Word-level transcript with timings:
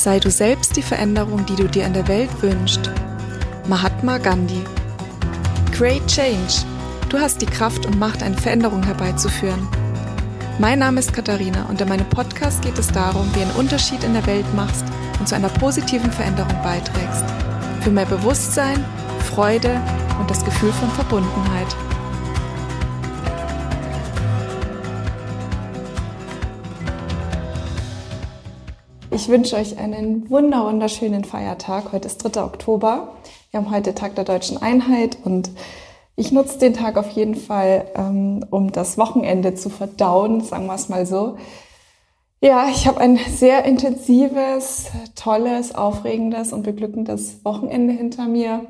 Sei 0.00 0.18
du 0.18 0.30
selbst 0.30 0.76
die 0.76 0.82
Veränderung, 0.82 1.44
die 1.44 1.56
du 1.56 1.68
dir 1.68 1.84
in 1.84 1.92
der 1.92 2.08
Welt 2.08 2.30
wünschst. 2.40 2.90
Mahatma 3.68 4.16
Gandhi. 4.16 4.64
Create 5.72 6.06
Change. 6.06 6.64
Du 7.10 7.18
hast 7.18 7.42
die 7.42 7.46
Kraft 7.46 7.84
und 7.84 7.98
Macht, 7.98 8.22
eine 8.22 8.38
Veränderung 8.38 8.82
herbeizuführen. 8.82 9.68
Mein 10.58 10.78
Name 10.78 11.00
ist 11.00 11.12
Katharina 11.12 11.66
und 11.68 11.82
in 11.82 11.88
meinem 11.90 12.08
Podcast 12.08 12.62
geht 12.62 12.78
es 12.78 12.88
darum, 12.88 13.28
wie 13.34 13.42
einen 13.42 13.56
Unterschied 13.56 14.02
in 14.02 14.14
der 14.14 14.24
Welt 14.24 14.46
machst 14.54 14.86
und 15.18 15.28
zu 15.28 15.34
einer 15.34 15.50
positiven 15.50 16.10
Veränderung 16.10 16.56
beiträgst. 16.62 17.24
Für 17.82 17.90
mehr 17.90 18.06
Bewusstsein, 18.06 18.82
Freude 19.34 19.82
und 20.18 20.30
das 20.30 20.42
Gefühl 20.42 20.72
von 20.72 20.90
Verbundenheit. 20.92 21.76
Ich 29.12 29.28
wünsche 29.28 29.56
euch 29.56 29.76
einen 29.76 30.30
wunder 30.30 30.66
wunderschönen 30.66 31.24
Feiertag. 31.24 31.90
Heute 31.90 32.06
ist 32.06 32.18
3. 32.18 32.44
Oktober. 32.44 33.16
Wir 33.50 33.58
haben 33.58 33.70
heute 33.72 33.92
Tag 33.92 34.14
der 34.14 34.22
deutschen 34.22 34.62
Einheit 34.62 35.18
und 35.24 35.50
ich 36.14 36.30
nutze 36.30 36.60
den 36.60 36.74
Tag 36.74 36.96
auf 36.96 37.10
jeden 37.10 37.34
Fall, 37.34 37.86
ähm, 37.96 38.44
um 38.50 38.70
das 38.70 38.98
Wochenende 38.98 39.56
zu 39.56 39.68
verdauen, 39.68 40.42
sagen 40.42 40.66
wir 40.66 40.76
es 40.76 40.88
mal 40.88 41.06
so. 41.06 41.38
Ja, 42.40 42.68
ich 42.68 42.86
habe 42.86 43.00
ein 43.00 43.16
sehr 43.16 43.64
intensives, 43.64 44.86
tolles, 45.16 45.74
aufregendes 45.74 46.52
und 46.52 46.62
beglückendes 46.62 47.44
Wochenende 47.44 47.92
hinter 47.92 48.28
mir 48.28 48.64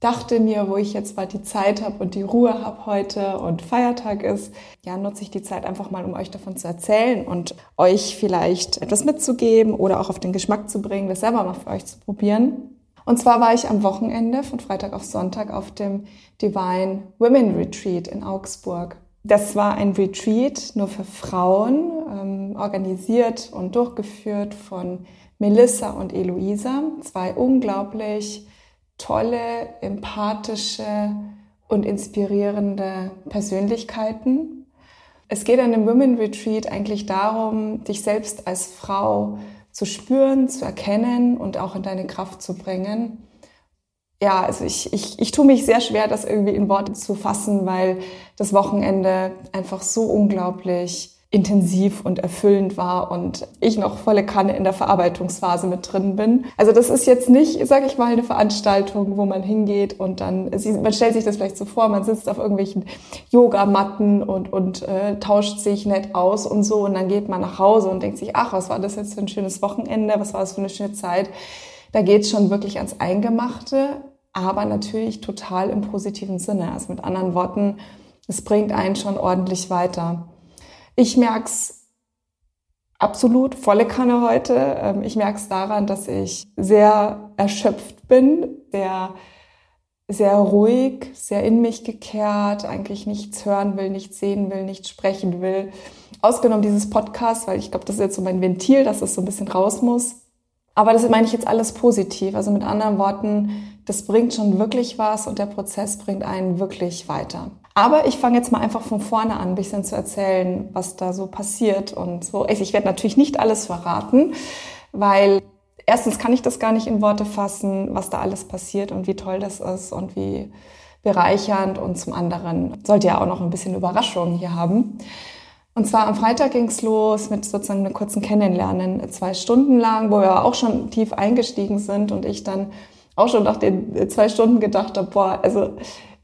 dachte 0.00 0.38
mir, 0.38 0.68
wo 0.68 0.76
ich 0.76 0.92
jetzt 0.92 1.16
bald 1.16 1.32
die 1.32 1.42
Zeit 1.42 1.82
habe 1.82 1.96
und 1.98 2.14
die 2.14 2.22
Ruhe 2.22 2.64
habe 2.64 2.86
heute 2.86 3.38
und 3.38 3.62
Feiertag 3.62 4.22
ist, 4.22 4.52
ja, 4.84 4.96
nutze 4.96 5.22
ich 5.22 5.30
die 5.30 5.42
Zeit 5.42 5.64
einfach 5.64 5.90
mal, 5.90 6.04
um 6.04 6.14
euch 6.14 6.30
davon 6.30 6.56
zu 6.56 6.68
erzählen 6.68 7.26
und 7.26 7.56
euch 7.76 8.16
vielleicht 8.16 8.80
etwas 8.80 9.04
mitzugeben 9.04 9.74
oder 9.74 10.00
auch 10.00 10.08
auf 10.08 10.20
den 10.20 10.32
Geschmack 10.32 10.70
zu 10.70 10.80
bringen, 10.80 11.08
das 11.08 11.20
selber 11.20 11.42
mal 11.42 11.54
für 11.54 11.70
euch 11.70 11.84
zu 11.84 11.98
probieren. 11.98 12.78
Und 13.04 13.18
zwar 13.18 13.40
war 13.40 13.54
ich 13.54 13.68
am 13.68 13.82
Wochenende 13.82 14.42
von 14.42 14.60
Freitag 14.60 14.92
auf 14.92 15.02
Sonntag 15.02 15.52
auf 15.52 15.70
dem 15.72 16.04
Divine 16.40 17.04
Women 17.18 17.56
Retreat 17.56 18.06
in 18.06 18.22
Augsburg. 18.22 18.96
Das 19.24 19.56
war 19.56 19.74
ein 19.74 19.92
Retreat 19.92 20.72
nur 20.74 20.88
für 20.88 21.04
Frauen, 21.04 21.90
ähm, 22.12 22.56
organisiert 22.56 23.50
und 23.52 23.74
durchgeführt 23.74 24.54
von 24.54 25.06
Melissa 25.38 25.90
und 25.90 26.12
Eloisa, 26.12 26.82
zwei 27.02 27.32
unglaublich 27.32 28.46
tolle, 28.98 29.68
empathische 29.80 31.14
und 31.68 31.86
inspirierende 31.86 33.12
Persönlichkeiten. 33.28 34.66
Es 35.28 35.44
geht 35.44 35.60
an 35.60 35.72
dem 35.72 35.86
Women 35.86 36.16
Retreat 36.16 36.70
eigentlich 36.70 37.06
darum, 37.06 37.84
dich 37.84 38.02
selbst 38.02 38.46
als 38.46 38.66
Frau 38.66 39.38
zu 39.70 39.84
spüren, 39.84 40.48
zu 40.48 40.64
erkennen 40.64 41.36
und 41.36 41.58
auch 41.58 41.76
in 41.76 41.82
deine 41.82 42.06
Kraft 42.06 42.42
zu 42.42 42.56
bringen. 42.56 43.22
Ja, 44.20 44.42
also 44.42 44.64
ich, 44.64 44.92
ich, 44.92 45.20
ich 45.20 45.30
tue 45.30 45.44
mich 45.46 45.64
sehr 45.64 45.80
schwer, 45.80 46.08
das 46.08 46.24
irgendwie 46.24 46.54
in 46.54 46.68
Worte 46.68 46.94
zu 46.94 47.14
fassen, 47.14 47.66
weil 47.66 47.98
das 48.36 48.52
Wochenende 48.52 49.32
einfach 49.52 49.82
so 49.82 50.02
unglaublich 50.06 51.17
intensiv 51.30 52.06
und 52.06 52.20
erfüllend 52.20 52.78
war 52.78 53.10
und 53.10 53.46
ich 53.60 53.76
noch 53.76 53.98
volle 53.98 54.24
Kanne 54.24 54.56
in 54.56 54.64
der 54.64 54.72
Verarbeitungsphase 54.72 55.66
mit 55.66 55.92
drin 55.92 56.16
bin. 56.16 56.46
Also 56.56 56.72
das 56.72 56.88
ist 56.88 57.06
jetzt 57.06 57.28
nicht, 57.28 57.66
sage 57.66 57.84
ich 57.84 57.98
mal, 57.98 58.10
eine 58.10 58.22
Veranstaltung, 58.22 59.18
wo 59.18 59.26
man 59.26 59.42
hingeht 59.42 60.00
und 60.00 60.20
dann, 60.20 60.48
man 60.48 60.92
stellt 60.94 61.12
sich 61.12 61.24
das 61.24 61.36
vielleicht 61.36 61.58
so 61.58 61.66
vor, 61.66 61.88
man 61.88 62.04
sitzt 62.04 62.30
auf 62.30 62.38
irgendwelchen 62.38 62.86
Yogamatten 63.28 64.22
und, 64.22 64.50
und 64.50 64.88
äh, 64.88 65.18
tauscht 65.20 65.58
sich 65.58 65.84
nett 65.84 66.14
aus 66.14 66.46
und 66.46 66.62
so 66.62 66.86
und 66.86 66.94
dann 66.94 67.08
geht 67.08 67.28
man 67.28 67.42
nach 67.42 67.58
Hause 67.58 67.90
und 67.90 68.02
denkt 68.02 68.16
sich, 68.16 68.34
ach, 68.34 68.54
was 68.54 68.70
war 68.70 68.78
das 68.78 68.96
jetzt 68.96 69.12
für 69.12 69.20
ein 69.20 69.28
schönes 69.28 69.60
Wochenende, 69.60 70.14
was 70.16 70.32
war 70.32 70.40
das 70.40 70.54
für 70.54 70.60
eine 70.60 70.70
schöne 70.70 70.94
Zeit. 70.94 71.28
Da 71.92 72.00
geht 72.00 72.22
es 72.22 72.30
schon 72.30 72.48
wirklich 72.48 72.78
ans 72.78 73.00
Eingemachte, 73.00 74.02
aber 74.32 74.64
natürlich 74.64 75.20
total 75.20 75.68
im 75.68 75.82
positiven 75.82 76.38
Sinne. 76.38 76.72
Also 76.72 76.90
mit 76.90 77.04
anderen 77.04 77.34
Worten, 77.34 77.76
es 78.28 78.40
bringt 78.40 78.72
einen 78.72 78.96
schon 78.96 79.18
ordentlich 79.18 79.68
weiter. 79.68 80.28
Ich 81.00 81.16
merke 81.16 81.44
es 81.44 81.86
absolut 82.98 83.54
volle 83.54 83.86
Kanne 83.86 84.28
heute. 84.28 84.54
Ähm, 84.82 85.04
ich 85.04 85.14
merke 85.14 85.38
es 85.38 85.48
daran, 85.48 85.86
dass 85.86 86.08
ich 86.08 86.48
sehr 86.56 87.30
erschöpft 87.36 88.08
bin, 88.08 88.56
sehr, 88.72 89.14
sehr 90.08 90.34
ruhig, 90.34 91.08
sehr 91.14 91.44
in 91.44 91.60
mich 91.60 91.84
gekehrt, 91.84 92.64
eigentlich 92.64 93.06
nichts 93.06 93.46
hören 93.46 93.76
will, 93.76 93.90
nichts 93.90 94.18
sehen 94.18 94.50
will, 94.50 94.64
nichts 94.64 94.88
sprechen 94.88 95.40
will. 95.40 95.70
Ausgenommen 96.20 96.62
dieses 96.62 96.90
Podcast, 96.90 97.46
weil 97.46 97.60
ich 97.60 97.70
glaube, 97.70 97.86
das 97.86 97.94
ist 97.94 98.00
jetzt 98.00 98.16
so 98.16 98.22
mein 98.22 98.40
Ventil, 98.40 98.82
dass 98.82 99.00
es 99.00 99.14
so 99.14 99.22
ein 99.22 99.24
bisschen 99.24 99.46
raus 99.46 99.82
muss. 99.82 100.16
Aber 100.74 100.92
das 100.92 101.08
meine 101.08 101.28
ich 101.28 101.32
jetzt 101.32 101.46
alles 101.46 101.74
positiv. 101.74 102.34
Also 102.34 102.50
mit 102.50 102.64
anderen 102.64 102.98
Worten, 102.98 103.82
das 103.84 104.04
bringt 104.04 104.34
schon 104.34 104.58
wirklich 104.58 104.98
was 104.98 105.28
und 105.28 105.38
der 105.38 105.46
Prozess 105.46 105.96
bringt 105.96 106.24
einen 106.24 106.58
wirklich 106.58 107.08
weiter. 107.08 107.52
Aber 107.78 108.08
ich 108.08 108.18
fange 108.18 108.36
jetzt 108.36 108.50
mal 108.50 108.58
einfach 108.60 108.82
von 108.82 109.00
vorne 109.00 109.34
an, 109.38 109.50
ein 109.50 109.54
bisschen 109.54 109.84
zu 109.84 109.94
erzählen, 109.94 110.68
was 110.72 110.96
da 110.96 111.12
so 111.12 111.28
passiert 111.28 111.92
und 111.92 112.24
so. 112.24 112.44
Ich 112.48 112.72
werde 112.72 112.88
natürlich 112.88 113.16
nicht 113.16 113.38
alles 113.38 113.66
verraten, 113.66 114.34
weil 114.90 115.42
erstens 115.86 116.18
kann 116.18 116.32
ich 116.32 116.42
das 116.42 116.58
gar 116.58 116.72
nicht 116.72 116.88
in 116.88 117.00
Worte 117.00 117.24
fassen, 117.24 117.90
was 117.92 118.10
da 118.10 118.18
alles 118.18 118.46
passiert 118.46 118.90
und 118.90 119.06
wie 119.06 119.14
toll 119.14 119.38
das 119.38 119.60
ist 119.60 119.92
und 119.92 120.16
wie 120.16 120.50
bereichernd. 121.04 121.78
Und 121.78 121.96
zum 121.96 122.14
anderen 122.14 122.82
sollte 122.84 123.06
ja 123.06 123.20
auch 123.20 123.26
noch 123.26 123.40
ein 123.40 123.50
bisschen 123.50 123.76
Überraschung 123.76 124.38
hier 124.38 124.56
haben. 124.56 124.98
Und 125.76 125.84
zwar 125.86 126.08
am 126.08 126.16
Freitag 126.16 126.50
ging 126.50 126.66
es 126.66 126.82
los 126.82 127.30
mit 127.30 127.44
sozusagen 127.44 127.86
einem 127.86 127.94
kurzen 127.94 128.22
Kennenlernen, 128.22 129.08
zwei 129.12 129.34
Stunden 129.34 129.78
lang, 129.78 130.10
wo 130.10 130.20
wir 130.20 130.44
auch 130.44 130.54
schon 130.54 130.90
tief 130.90 131.12
eingestiegen 131.12 131.78
sind 131.78 132.10
und 132.10 132.24
ich 132.24 132.42
dann 132.42 132.72
auch 133.14 133.28
schon 133.28 133.44
nach 133.44 133.56
den 133.56 134.10
zwei 134.10 134.28
Stunden 134.28 134.58
gedacht 134.58 134.98
habe, 134.98 135.10
boah, 135.12 135.38
also 135.44 135.74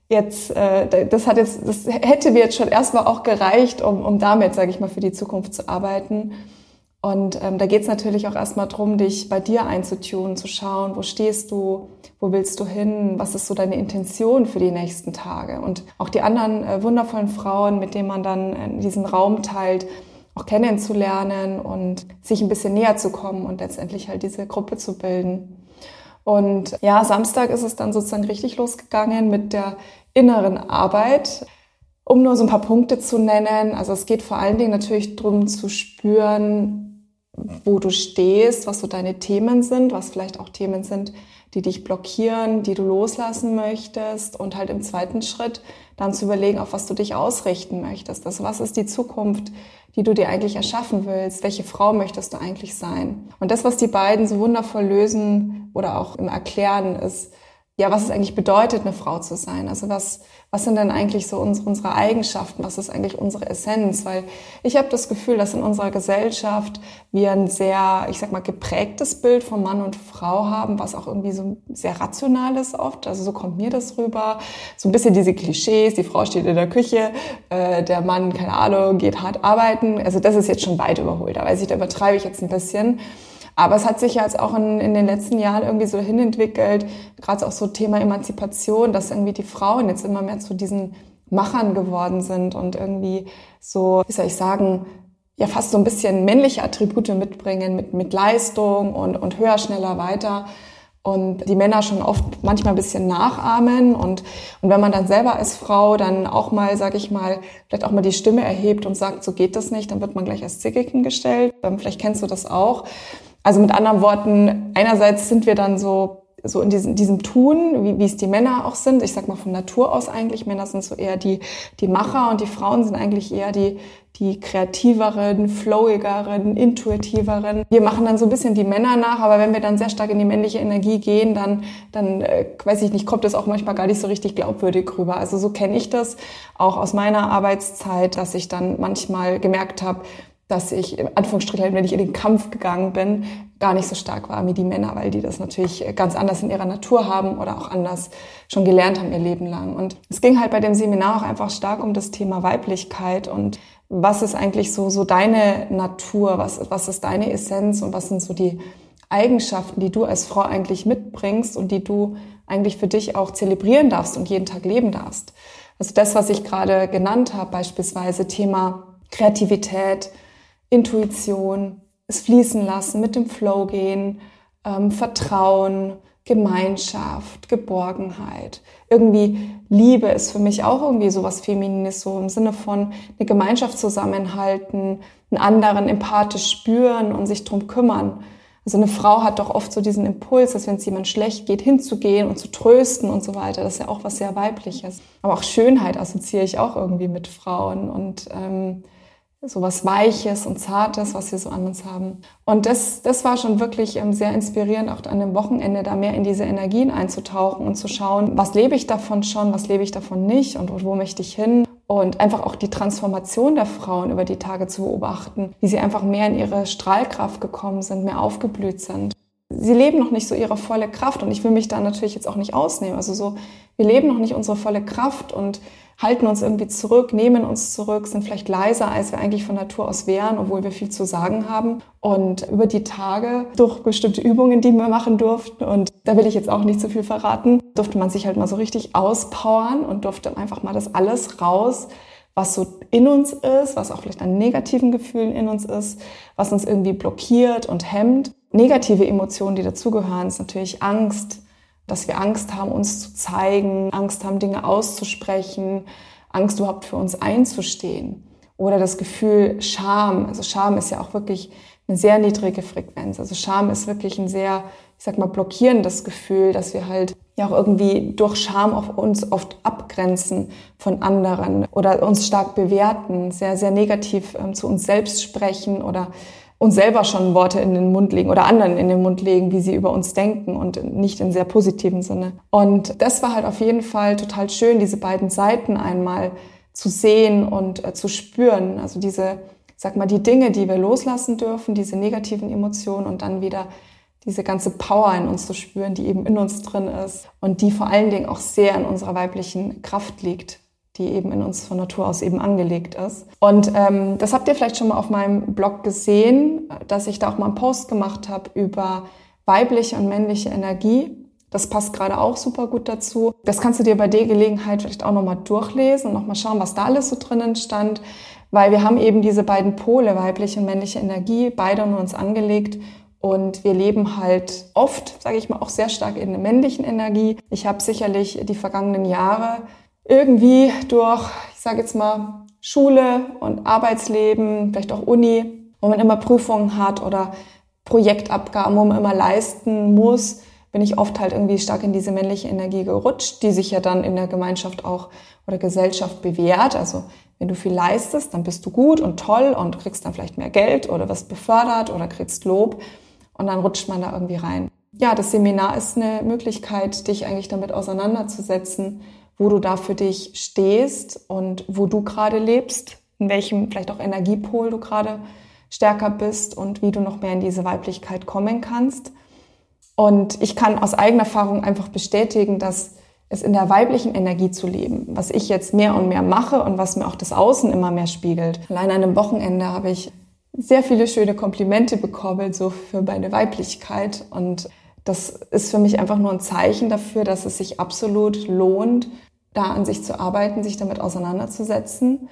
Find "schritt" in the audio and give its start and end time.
45.23-45.63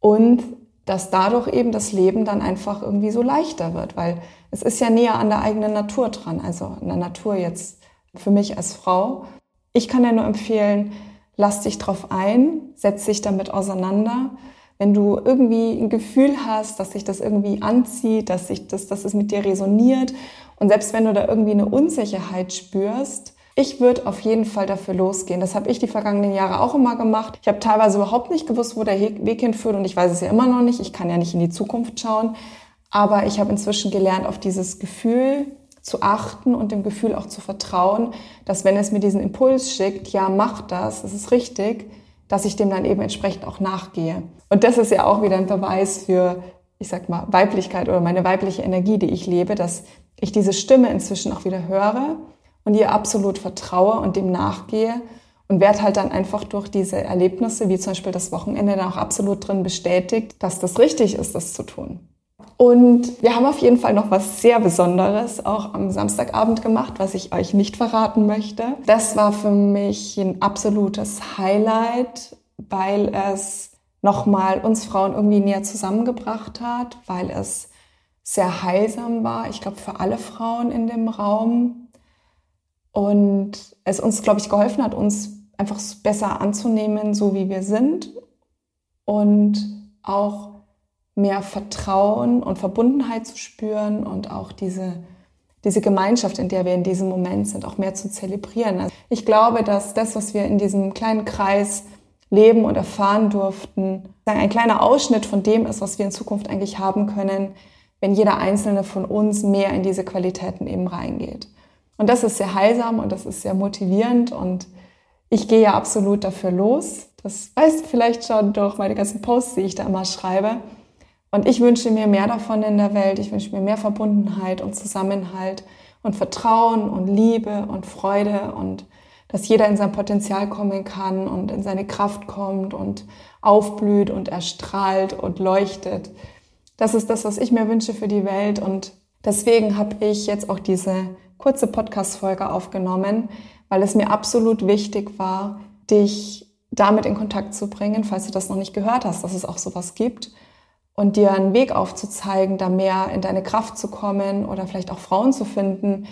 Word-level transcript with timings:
und 0.00 0.42
dass 0.86 1.10
dadurch 1.10 1.46
eben 1.48 1.70
das 1.70 1.92
Leben 1.92 2.24
dann 2.24 2.42
einfach 2.42 2.82
irgendwie 2.82 3.10
so 3.10 3.22
leichter 3.22 3.74
wird, 3.74 3.96
weil 3.96 4.18
es 4.50 4.62
ist 4.62 4.80
ja 4.80 4.90
näher 4.90 5.14
an 5.14 5.28
der 5.28 5.42
eigenen 5.42 5.72
Natur 5.72 6.08
dran, 6.08 6.40
also 6.40 6.64
an 6.64 6.86
der 6.86 6.96
Natur 6.96 7.36
jetzt 7.36 7.78
für 8.14 8.30
mich 8.30 8.56
als 8.56 8.74
Frau. 8.74 9.26
Ich 9.72 9.86
kann 9.86 10.02
ja 10.02 10.10
nur 10.10 10.24
empfehlen, 10.24 10.92
lass 11.36 11.60
dich 11.60 11.78
drauf 11.78 12.10
ein, 12.10 12.72
setz 12.74 13.04
dich 13.04 13.20
damit 13.20 13.52
auseinander, 13.54 14.30
wenn 14.78 14.94
du 14.94 15.20
irgendwie 15.22 15.78
ein 15.78 15.90
Gefühl 15.90 16.32
hast, 16.46 16.80
dass 16.80 16.92
sich 16.92 17.04
das 17.04 17.20
irgendwie 17.20 17.62
anzieht, 17.62 18.30
dass 18.30 18.48
sich 18.48 18.66
das, 18.66 18.86
dass 18.86 19.04
es 19.04 19.14
mit 19.14 19.30
dir 19.30 19.44
resoniert 19.44 20.14
und 20.56 20.68
selbst 20.68 20.92
wenn 20.92 21.04
du 21.04 21.12
da 21.12 21.28
irgendwie 21.28 21.52
eine 21.52 21.66
Unsicherheit 21.66 22.52
spürst, 22.52 23.29
ich 23.56 23.80
würde 23.80 24.06
auf 24.06 24.20
jeden 24.20 24.44
Fall 24.44 24.66
dafür 24.66 24.94
losgehen. 24.94 25.40
Das 25.40 25.54
habe 25.54 25.70
ich 25.70 25.78
die 25.78 25.88
vergangenen 25.88 26.32
Jahre 26.32 26.60
auch 26.60 26.74
immer 26.74 26.96
gemacht. 26.96 27.38
Ich 27.42 27.48
habe 27.48 27.58
teilweise 27.58 27.98
überhaupt 27.98 28.30
nicht 28.30 28.46
gewusst, 28.46 28.76
wo 28.76 28.84
der 28.84 28.98
Weg 29.00 29.40
hinführt 29.40 29.76
und 29.76 29.84
ich 29.84 29.96
weiß 29.96 30.12
es 30.12 30.20
ja 30.20 30.28
immer 30.28 30.46
noch 30.46 30.62
nicht. 30.62 30.80
Ich 30.80 30.92
kann 30.92 31.10
ja 31.10 31.16
nicht 31.16 31.34
in 31.34 31.40
die 31.40 31.50
Zukunft 31.50 31.98
schauen. 32.00 32.36
Aber 32.90 33.26
ich 33.26 33.38
habe 33.38 33.50
inzwischen 33.50 33.90
gelernt, 33.90 34.26
auf 34.26 34.38
dieses 34.38 34.78
Gefühl 34.78 35.46
zu 35.82 36.02
achten 36.02 36.54
und 36.54 36.72
dem 36.72 36.82
Gefühl 36.82 37.14
auch 37.14 37.26
zu 37.26 37.40
vertrauen, 37.40 38.12
dass 38.44 38.64
wenn 38.64 38.76
es 38.76 38.92
mir 38.92 39.00
diesen 39.00 39.20
Impuls 39.20 39.72
schickt, 39.74 40.08
ja, 40.08 40.28
mach 40.28 40.62
das, 40.62 41.02
das 41.02 41.12
ist 41.12 41.30
richtig, 41.30 41.90
dass 42.28 42.44
ich 42.44 42.56
dem 42.56 42.70
dann 42.70 42.84
eben 42.84 43.00
entsprechend 43.00 43.46
auch 43.46 43.60
nachgehe. 43.60 44.22
Und 44.48 44.64
das 44.64 44.78
ist 44.78 44.90
ja 44.90 45.04
auch 45.04 45.22
wieder 45.22 45.36
ein 45.36 45.46
Beweis 45.46 46.04
für, 46.04 46.42
ich 46.78 46.88
sag 46.88 47.08
mal, 47.08 47.26
Weiblichkeit 47.30 47.88
oder 47.88 48.00
meine 48.00 48.24
weibliche 48.24 48.62
Energie, 48.62 48.98
die 48.98 49.10
ich 49.10 49.26
lebe, 49.26 49.54
dass 49.54 49.84
ich 50.20 50.32
diese 50.32 50.52
Stimme 50.52 50.90
inzwischen 50.90 51.32
auch 51.32 51.44
wieder 51.44 51.66
höre 51.66 52.16
und 52.64 52.74
ihr 52.74 52.92
absolut 52.92 53.38
vertraue 53.38 54.00
und 54.00 54.16
dem 54.16 54.30
nachgehe 54.30 54.94
und 55.48 55.60
werde 55.60 55.82
halt 55.82 55.96
dann 55.96 56.12
einfach 56.12 56.44
durch 56.44 56.68
diese 56.68 57.02
Erlebnisse, 57.02 57.68
wie 57.68 57.78
zum 57.78 57.92
Beispiel 57.92 58.12
das 58.12 58.30
Wochenende, 58.32 58.76
dann 58.76 58.92
auch 58.92 58.96
absolut 58.96 59.46
drin 59.46 59.62
bestätigt, 59.62 60.42
dass 60.42 60.60
das 60.60 60.78
richtig 60.78 61.16
ist, 61.16 61.34
das 61.34 61.54
zu 61.54 61.64
tun. 61.64 62.00
Und 62.56 63.22
wir 63.22 63.34
haben 63.34 63.46
auf 63.46 63.58
jeden 63.58 63.78
Fall 63.78 63.94
noch 63.94 64.10
was 64.10 64.42
sehr 64.42 64.60
Besonderes 64.60 65.44
auch 65.44 65.74
am 65.74 65.90
Samstagabend 65.90 66.62
gemacht, 66.62 66.94
was 66.98 67.14
ich 67.14 67.34
euch 67.34 67.54
nicht 67.54 67.76
verraten 67.76 68.26
möchte. 68.26 68.64
Das 68.86 69.16
war 69.16 69.32
für 69.32 69.50
mich 69.50 70.18
ein 70.18 70.42
absolutes 70.42 71.38
Highlight, 71.38 72.36
weil 72.58 73.12
es 73.32 73.72
nochmal 74.02 74.60
uns 74.60 74.84
Frauen 74.84 75.14
irgendwie 75.14 75.40
näher 75.40 75.62
zusammengebracht 75.62 76.60
hat, 76.60 76.98
weil 77.06 77.30
es 77.30 77.70
sehr 78.22 78.62
heilsam 78.62 79.24
war, 79.24 79.48
ich 79.48 79.60
glaube 79.60 79.78
für 79.78 79.98
alle 79.98 80.18
Frauen 80.18 80.70
in 80.70 80.86
dem 80.86 81.08
Raum. 81.08 81.79
Und 82.92 83.76
es 83.84 84.00
uns, 84.00 84.22
glaube 84.22 84.40
ich, 84.40 84.48
geholfen 84.48 84.82
hat, 84.82 84.94
uns 84.94 85.38
einfach 85.56 85.80
besser 86.02 86.40
anzunehmen, 86.40 87.14
so 87.14 87.34
wie 87.34 87.48
wir 87.48 87.62
sind. 87.62 88.10
Und 89.04 89.58
auch 90.02 90.50
mehr 91.14 91.42
Vertrauen 91.42 92.42
und 92.42 92.58
Verbundenheit 92.58 93.26
zu 93.26 93.36
spüren 93.36 94.06
und 94.06 94.30
auch 94.30 94.52
diese, 94.52 95.04
diese 95.64 95.80
Gemeinschaft, 95.80 96.38
in 96.38 96.48
der 96.48 96.64
wir 96.64 96.74
in 96.74 96.84
diesem 96.84 97.08
Moment 97.08 97.48
sind, 97.48 97.64
auch 97.64 97.78
mehr 97.78 97.94
zu 97.94 98.10
zelebrieren. 98.10 98.80
Also 98.80 98.94
ich 99.08 99.26
glaube, 99.26 99.62
dass 99.62 99.94
das, 99.94 100.16
was 100.16 100.34
wir 100.34 100.44
in 100.44 100.58
diesem 100.58 100.94
kleinen 100.94 101.24
Kreis 101.24 101.84
leben 102.30 102.64
und 102.64 102.76
erfahren 102.76 103.28
durften, 103.30 104.14
ein 104.24 104.48
kleiner 104.48 104.82
Ausschnitt 104.82 105.26
von 105.26 105.42
dem 105.42 105.66
ist, 105.66 105.80
was 105.80 105.98
wir 105.98 106.06
in 106.06 106.12
Zukunft 106.12 106.48
eigentlich 106.48 106.78
haben 106.78 107.06
können, 107.06 107.54
wenn 108.00 108.14
jeder 108.14 108.38
einzelne 108.38 108.84
von 108.84 109.04
uns 109.04 109.42
mehr 109.42 109.70
in 109.70 109.82
diese 109.82 110.04
Qualitäten 110.04 110.66
eben 110.66 110.86
reingeht. 110.86 111.48
Und 112.00 112.06
das 112.08 112.24
ist 112.24 112.38
sehr 112.38 112.54
heilsam 112.54 112.98
und 112.98 113.12
das 113.12 113.26
ist 113.26 113.42
sehr 113.42 113.52
motivierend 113.52 114.32
und 114.32 114.66
ich 115.28 115.48
gehe 115.48 115.60
ja 115.60 115.74
absolut 115.74 116.24
dafür 116.24 116.50
los. 116.50 117.08
Das 117.22 117.50
weißt 117.54 117.80
du 117.80 117.88
vielleicht 117.88 118.24
schon 118.24 118.54
durch 118.54 118.78
meine 118.78 118.94
ganzen 118.94 119.20
Posts, 119.20 119.56
die 119.56 119.60
ich 119.60 119.74
da 119.74 119.82
immer 119.82 120.06
schreibe. 120.06 120.56
Und 121.30 121.46
ich 121.46 121.60
wünsche 121.60 121.90
mir 121.90 122.06
mehr 122.06 122.26
davon 122.26 122.62
in 122.62 122.78
der 122.78 122.94
Welt. 122.94 123.18
Ich 123.18 123.30
wünsche 123.32 123.54
mir 123.54 123.60
mehr 123.60 123.76
Verbundenheit 123.76 124.62
und 124.62 124.74
Zusammenhalt 124.74 125.62
und 126.02 126.16
Vertrauen 126.16 126.88
und 126.88 127.06
Liebe 127.06 127.66
und 127.68 127.84
Freude 127.84 128.54
und 128.54 128.86
dass 129.28 129.46
jeder 129.46 129.68
in 129.68 129.76
sein 129.76 129.92
Potenzial 129.92 130.48
kommen 130.48 130.84
kann 130.84 131.28
und 131.28 131.50
in 131.50 131.62
seine 131.62 131.86
Kraft 131.86 132.26
kommt 132.26 132.72
und 132.72 133.04
aufblüht 133.42 134.08
und 134.08 134.28
erstrahlt 134.28 135.12
und 135.12 135.38
leuchtet. 135.38 136.08
Das 136.78 136.94
ist 136.94 137.10
das, 137.10 137.26
was 137.26 137.36
ich 137.36 137.52
mir 137.52 137.68
wünsche 137.68 137.92
für 137.92 138.08
die 138.08 138.24
Welt 138.24 138.58
und 138.58 138.94
deswegen 139.22 139.76
habe 139.76 140.02
ich 140.02 140.26
jetzt 140.26 140.48
auch 140.48 140.60
diese 140.60 140.94
kurze 141.40 141.66
Podcast-Folge 141.66 142.50
aufgenommen, 142.50 143.28
weil 143.68 143.82
es 143.82 143.94
mir 143.94 144.10
absolut 144.10 144.66
wichtig 144.66 145.18
war, 145.18 145.60
dich 145.90 146.46
damit 146.70 147.06
in 147.06 147.14
Kontakt 147.14 147.54
zu 147.54 147.68
bringen, 147.68 148.04
falls 148.04 148.26
du 148.26 148.32
das 148.32 148.48
noch 148.48 148.56
nicht 148.56 148.74
gehört 148.74 149.04
hast, 149.04 149.24
dass 149.24 149.34
es 149.34 149.44
auch 149.44 149.58
sowas 149.58 149.94
gibt 149.94 150.30
und 150.94 151.16
dir 151.16 151.32
einen 151.32 151.54
Weg 151.54 151.72
aufzuzeigen, 151.72 152.58
da 152.58 152.68
mehr 152.68 153.08
in 153.12 153.20
deine 153.20 153.42
Kraft 153.42 153.78
zu 153.78 153.88
kommen 153.88 154.44
oder 154.44 154.66
vielleicht 154.66 154.90
auch 154.90 154.98
Frauen 154.98 155.32
zu 155.32 155.44
finden, 155.44 156.06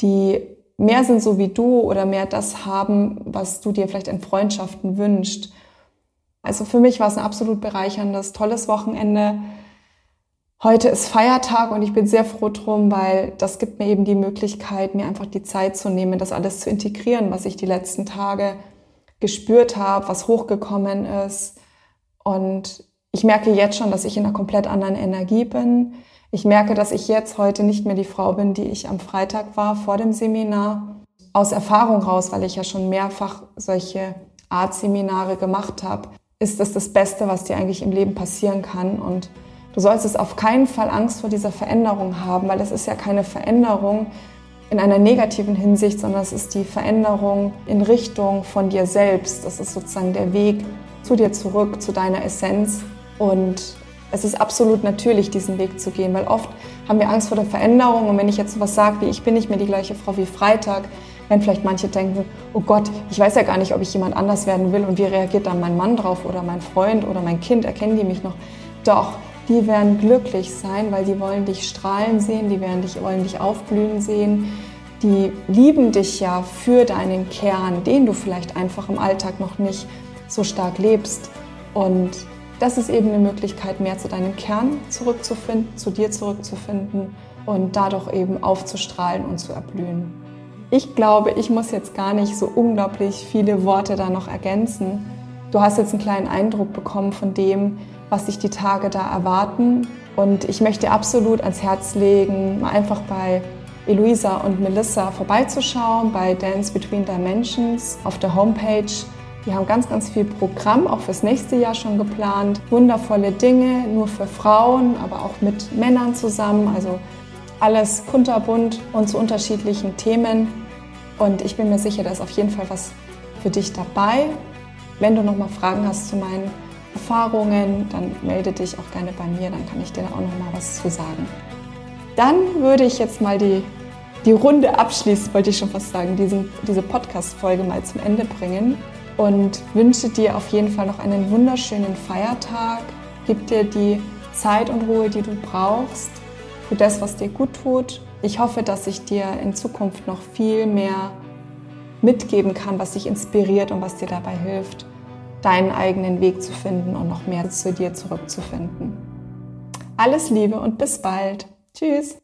die 0.00 0.40
mehr 0.78 1.04
sind 1.04 1.22
so 1.22 1.36
wie 1.36 1.48
du 1.48 1.80
oder 1.80 2.06
mehr 2.06 2.26
das 2.26 2.64
haben, 2.64 3.20
was 3.24 3.60
du 3.60 3.70
dir 3.70 3.86
vielleicht 3.86 4.08
in 4.08 4.20
Freundschaften 4.20 4.96
wünschst. 4.96 5.52
Also 6.42 6.64
für 6.64 6.80
mich 6.80 7.00
war 7.00 7.08
es 7.08 7.18
ein 7.18 7.24
absolut 7.24 7.60
bereicherndes, 7.60 8.32
tolles 8.32 8.66
Wochenende. 8.66 9.40
Heute 10.62 10.90
ist 10.90 11.08
Feiertag 11.08 11.70
und 11.70 11.80
ich 11.80 11.94
bin 11.94 12.06
sehr 12.06 12.22
froh 12.22 12.50
drum, 12.50 12.92
weil 12.92 13.32
das 13.38 13.58
gibt 13.58 13.78
mir 13.78 13.86
eben 13.86 14.04
die 14.04 14.14
Möglichkeit, 14.14 14.94
mir 14.94 15.06
einfach 15.06 15.24
die 15.24 15.42
Zeit 15.42 15.74
zu 15.74 15.88
nehmen, 15.88 16.18
das 16.18 16.32
alles 16.32 16.60
zu 16.60 16.68
integrieren, 16.68 17.30
was 17.30 17.46
ich 17.46 17.56
die 17.56 17.64
letzten 17.64 18.04
Tage 18.04 18.56
gespürt 19.20 19.78
habe, 19.78 20.06
was 20.06 20.28
hochgekommen 20.28 21.06
ist. 21.06 21.58
Und 22.22 22.84
ich 23.10 23.24
merke 23.24 23.50
jetzt 23.50 23.78
schon, 23.78 23.90
dass 23.90 24.04
ich 24.04 24.18
in 24.18 24.26
einer 24.26 24.34
komplett 24.34 24.66
anderen 24.66 24.96
Energie 24.96 25.46
bin. 25.46 25.94
Ich 26.30 26.44
merke, 26.44 26.74
dass 26.74 26.92
ich 26.92 27.08
jetzt 27.08 27.38
heute 27.38 27.62
nicht 27.62 27.86
mehr 27.86 27.96
die 27.96 28.04
Frau 28.04 28.34
bin, 28.34 28.52
die 28.52 28.64
ich 28.64 28.86
am 28.86 29.00
Freitag 29.00 29.56
war 29.56 29.76
vor 29.76 29.96
dem 29.96 30.12
Seminar. 30.12 30.96
Aus 31.32 31.52
Erfahrung 31.52 32.02
raus, 32.02 32.32
weil 32.32 32.44
ich 32.44 32.56
ja 32.56 32.64
schon 32.64 32.90
mehrfach 32.90 33.44
solche 33.56 34.14
Art-Seminare 34.50 35.36
gemacht 35.36 35.84
habe, 35.84 36.10
ist 36.38 36.60
das 36.60 36.74
das 36.74 36.92
Beste, 36.92 37.28
was 37.28 37.44
dir 37.44 37.56
eigentlich 37.56 37.80
im 37.80 37.92
Leben 37.92 38.14
passieren 38.14 38.60
kann. 38.60 38.98
Und 38.98 39.30
du 39.74 39.80
solltest 39.80 40.18
auf 40.18 40.36
keinen 40.36 40.66
Fall 40.66 40.90
Angst 40.90 41.20
vor 41.20 41.30
dieser 41.30 41.52
Veränderung 41.52 42.24
haben, 42.24 42.48
weil 42.48 42.60
es 42.60 42.70
ist 42.70 42.86
ja 42.86 42.94
keine 42.94 43.24
Veränderung 43.24 44.06
in 44.70 44.78
einer 44.78 44.98
negativen 44.98 45.56
Hinsicht, 45.56 45.98
sondern 45.98 46.22
es 46.22 46.32
ist 46.32 46.54
die 46.54 46.64
Veränderung 46.64 47.52
in 47.66 47.82
Richtung 47.82 48.44
von 48.44 48.68
dir 48.68 48.86
selbst. 48.86 49.44
Das 49.44 49.58
ist 49.58 49.72
sozusagen 49.72 50.12
der 50.12 50.32
Weg 50.32 50.64
zu 51.02 51.16
dir 51.16 51.32
zurück, 51.32 51.82
zu 51.82 51.92
deiner 51.92 52.24
Essenz. 52.24 52.82
Und 53.18 53.74
es 54.12 54.24
ist 54.24 54.40
absolut 54.40 54.84
natürlich, 54.84 55.30
diesen 55.30 55.58
Weg 55.58 55.80
zu 55.80 55.90
gehen, 55.90 56.14
weil 56.14 56.26
oft 56.26 56.48
haben 56.88 57.00
wir 57.00 57.08
Angst 57.08 57.28
vor 57.28 57.36
der 57.36 57.46
Veränderung. 57.46 58.08
Und 58.08 58.16
wenn 58.16 58.28
ich 58.28 58.36
jetzt 58.36 58.54
sowas 58.54 58.74
sage, 58.74 59.00
wie 59.00 59.06
ich 59.06 59.22
bin 59.22 59.34
nicht 59.34 59.48
mehr 59.48 59.58
die 59.58 59.66
gleiche 59.66 59.96
Frau 59.96 60.16
wie 60.16 60.26
Freitag, 60.26 60.84
wenn 61.28 61.42
vielleicht 61.42 61.64
manche 61.64 61.88
denken, 61.88 62.24
oh 62.54 62.60
Gott, 62.60 62.90
ich 63.10 63.18
weiß 63.18 63.36
ja 63.36 63.42
gar 63.42 63.56
nicht, 63.56 63.74
ob 63.74 63.80
ich 63.80 63.92
jemand 63.92 64.16
anders 64.16 64.46
werden 64.46 64.72
will 64.72 64.84
und 64.84 64.98
wie 64.98 65.04
reagiert 65.04 65.46
dann 65.46 65.60
mein 65.60 65.76
Mann 65.76 65.96
drauf 65.96 66.24
oder 66.24 66.42
mein 66.42 66.60
Freund 66.60 67.06
oder 67.06 67.20
mein 67.20 67.40
Kind, 67.40 67.64
erkennen 67.64 67.96
die 67.96 68.04
mich 68.04 68.24
noch? 68.24 68.34
Doch, 68.84 69.12
die 69.50 69.66
werden 69.66 69.98
glücklich 69.98 70.54
sein, 70.54 70.92
weil 70.92 71.04
sie 71.04 71.18
wollen 71.18 71.44
dich 71.44 71.68
strahlen 71.68 72.20
sehen, 72.20 72.48
die 72.48 72.60
werden 72.60 72.82
dich, 72.82 73.02
wollen 73.02 73.24
dich 73.24 73.40
aufblühen 73.40 74.00
sehen. 74.00 74.52
Die 75.02 75.32
lieben 75.48 75.90
dich 75.90 76.20
ja 76.20 76.42
für 76.42 76.84
deinen 76.84 77.28
Kern, 77.30 77.82
den 77.82 78.06
du 78.06 78.12
vielleicht 78.12 78.56
einfach 78.56 78.88
im 78.88 78.98
Alltag 78.98 79.40
noch 79.40 79.58
nicht 79.58 79.88
so 80.28 80.44
stark 80.44 80.78
lebst. 80.78 81.32
Und 81.74 82.10
das 82.60 82.78
ist 82.78 82.90
eben 82.90 83.08
eine 83.08 83.18
Möglichkeit, 83.18 83.80
mehr 83.80 83.98
zu 83.98 84.06
deinem 84.06 84.36
Kern 84.36 84.78
zurückzufinden, 84.88 85.76
zu 85.76 85.90
dir 85.90 86.12
zurückzufinden 86.12 87.16
und 87.44 87.74
dadurch 87.74 88.12
eben 88.12 88.44
aufzustrahlen 88.44 89.24
und 89.24 89.38
zu 89.38 89.52
erblühen. 89.52 90.12
Ich 90.70 90.94
glaube, 90.94 91.32
ich 91.32 91.50
muss 91.50 91.72
jetzt 91.72 91.96
gar 91.96 92.14
nicht 92.14 92.36
so 92.36 92.46
unglaublich 92.46 93.26
viele 93.28 93.64
Worte 93.64 93.96
da 93.96 94.10
noch 94.10 94.28
ergänzen. 94.28 95.04
Du 95.50 95.60
hast 95.60 95.78
jetzt 95.78 95.92
einen 95.92 96.02
kleinen 96.02 96.28
Eindruck 96.28 96.72
bekommen 96.72 97.12
von 97.12 97.34
dem, 97.34 97.78
was 98.10 98.26
sich 98.26 98.38
die 98.38 98.50
Tage 98.50 98.90
da 98.90 99.10
erwarten. 99.10 99.88
Und 100.16 100.44
ich 100.44 100.60
möchte 100.60 100.90
absolut 100.90 101.40
ans 101.40 101.62
Herz 101.62 101.94
legen, 101.94 102.60
mal 102.60 102.70
einfach 102.70 103.00
bei 103.02 103.40
Eloisa 103.86 104.36
und 104.38 104.60
Melissa 104.60 105.10
vorbeizuschauen, 105.10 106.12
bei 106.12 106.34
Dance 106.34 106.72
Between 106.72 107.04
Dimensions 107.06 107.98
auf 108.04 108.18
der 108.18 108.34
Homepage 108.34 108.84
die 109.46 109.54
haben 109.54 109.66
ganz, 109.66 109.88
ganz 109.88 110.10
viel 110.10 110.24
Programm, 110.24 110.86
auch 110.86 111.00
fürs 111.00 111.22
nächste 111.22 111.56
Jahr 111.56 111.74
schon 111.74 111.96
geplant. 111.96 112.60
Wundervolle 112.68 113.32
Dinge, 113.32 113.88
nur 113.88 114.06
für 114.06 114.26
Frauen, 114.26 114.96
aber 115.02 115.24
auch 115.24 115.40
mit 115.40 115.74
Männern 115.74 116.14
zusammen. 116.14 116.70
Also 116.74 116.98
alles 117.58 118.04
kunterbunt 118.10 118.80
und 118.92 119.08
zu 119.08 119.16
unterschiedlichen 119.16 119.96
Themen. 119.96 120.48
Und 121.18 121.42
ich 121.42 121.56
bin 121.56 121.70
mir 121.70 121.78
sicher, 121.78 122.02
da 122.02 122.10
ist 122.10 122.20
auf 122.20 122.30
jeden 122.30 122.50
Fall 122.50 122.68
was 122.68 122.92
für 123.42 123.48
dich 123.48 123.72
dabei. 123.72 124.26
Wenn 124.98 125.16
du 125.16 125.22
nochmal 125.22 125.48
Fragen 125.48 125.88
hast 125.88 126.10
zu 126.10 126.16
meinen 126.16 126.50
Erfahrungen, 126.94 127.88
dann 127.90 128.14
melde 128.22 128.52
dich 128.52 128.78
auch 128.78 128.90
gerne 128.92 129.12
bei 129.12 129.24
mir, 129.24 129.50
dann 129.50 129.66
kann 129.66 129.80
ich 129.82 129.92
dir 129.92 130.02
da 130.02 130.08
auch 130.08 130.20
nochmal 130.20 130.52
was 130.52 130.82
zu 130.82 130.90
sagen. 130.90 131.26
Dann 132.16 132.36
würde 132.60 132.84
ich 132.84 132.98
jetzt 132.98 133.20
mal 133.20 133.38
die, 133.38 133.62
die 134.24 134.32
Runde 134.32 134.78
abschließen, 134.78 135.32
wollte 135.32 135.50
ich 135.50 135.58
schon 135.58 135.70
fast 135.70 135.92
sagen, 135.92 136.16
diesen, 136.16 136.50
diese 136.66 136.82
Podcast-Folge 136.82 137.62
mal 137.62 137.82
zum 137.84 138.00
Ende 138.02 138.24
bringen 138.24 138.76
und 139.16 139.62
wünsche 139.74 140.08
dir 140.08 140.36
auf 140.36 140.48
jeden 140.48 140.68
Fall 140.68 140.86
noch 140.86 140.98
einen 140.98 141.30
wunderschönen 141.30 141.94
Feiertag. 141.94 142.80
Gib 143.26 143.46
dir 143.46 143.64
die 143.64 144.00
Zeit 144.32 144.70
und 144.70 144.82
Ruhe, 144.88 145.10
die 145.10 145.22
du 145.22 145.34
brauchst. 145.34 146.10
Tu 146.68 146.74
das, 146.74 147.00
was 147.00 147.16
dir 147.16 147.28
gut 147.28 147.50
tut. 147.62 148.00
Ich 148.22 148.38
hoffe, 148.38 148.62
dass 148.62 148.86
ich 148.86 149.04
dir 149.04 149.24
in 149.42 149.54
Zukunft 149.54 150.06
noch 150.06 150.20
viel 150.34 150.66
mehr 150.66 151.12
mitgeben 152.02 152.54
kann, 152.54 152.78
was 152.78 152.92
dich 152.92 153.06
inspiriert 153.06 153.70
und 153.70 153.80
was 153.80 153.96
dir 153.96 154.08
dabei 154.08 154.36
hilft. 154.36 154.86
Deinen 155.42 155.72
eigenen 155.72 156.20
Weg 156.20 156.42
zu 156.42 156.52
finden 156.52 156.96
und 156.96 157.08
noch 157.08 157.26
mehr 157.26 157.48
zu 157.50 157.72
dir 157.72 157.94
zurückzufinden. 157.94 158.96
Alles 159.96 160.30
Liebe 160.30 160.58
und 160.58 160.78
bis 160.78 161.00
bald. 161.02 161.46
Tschüss. 161.74 162.19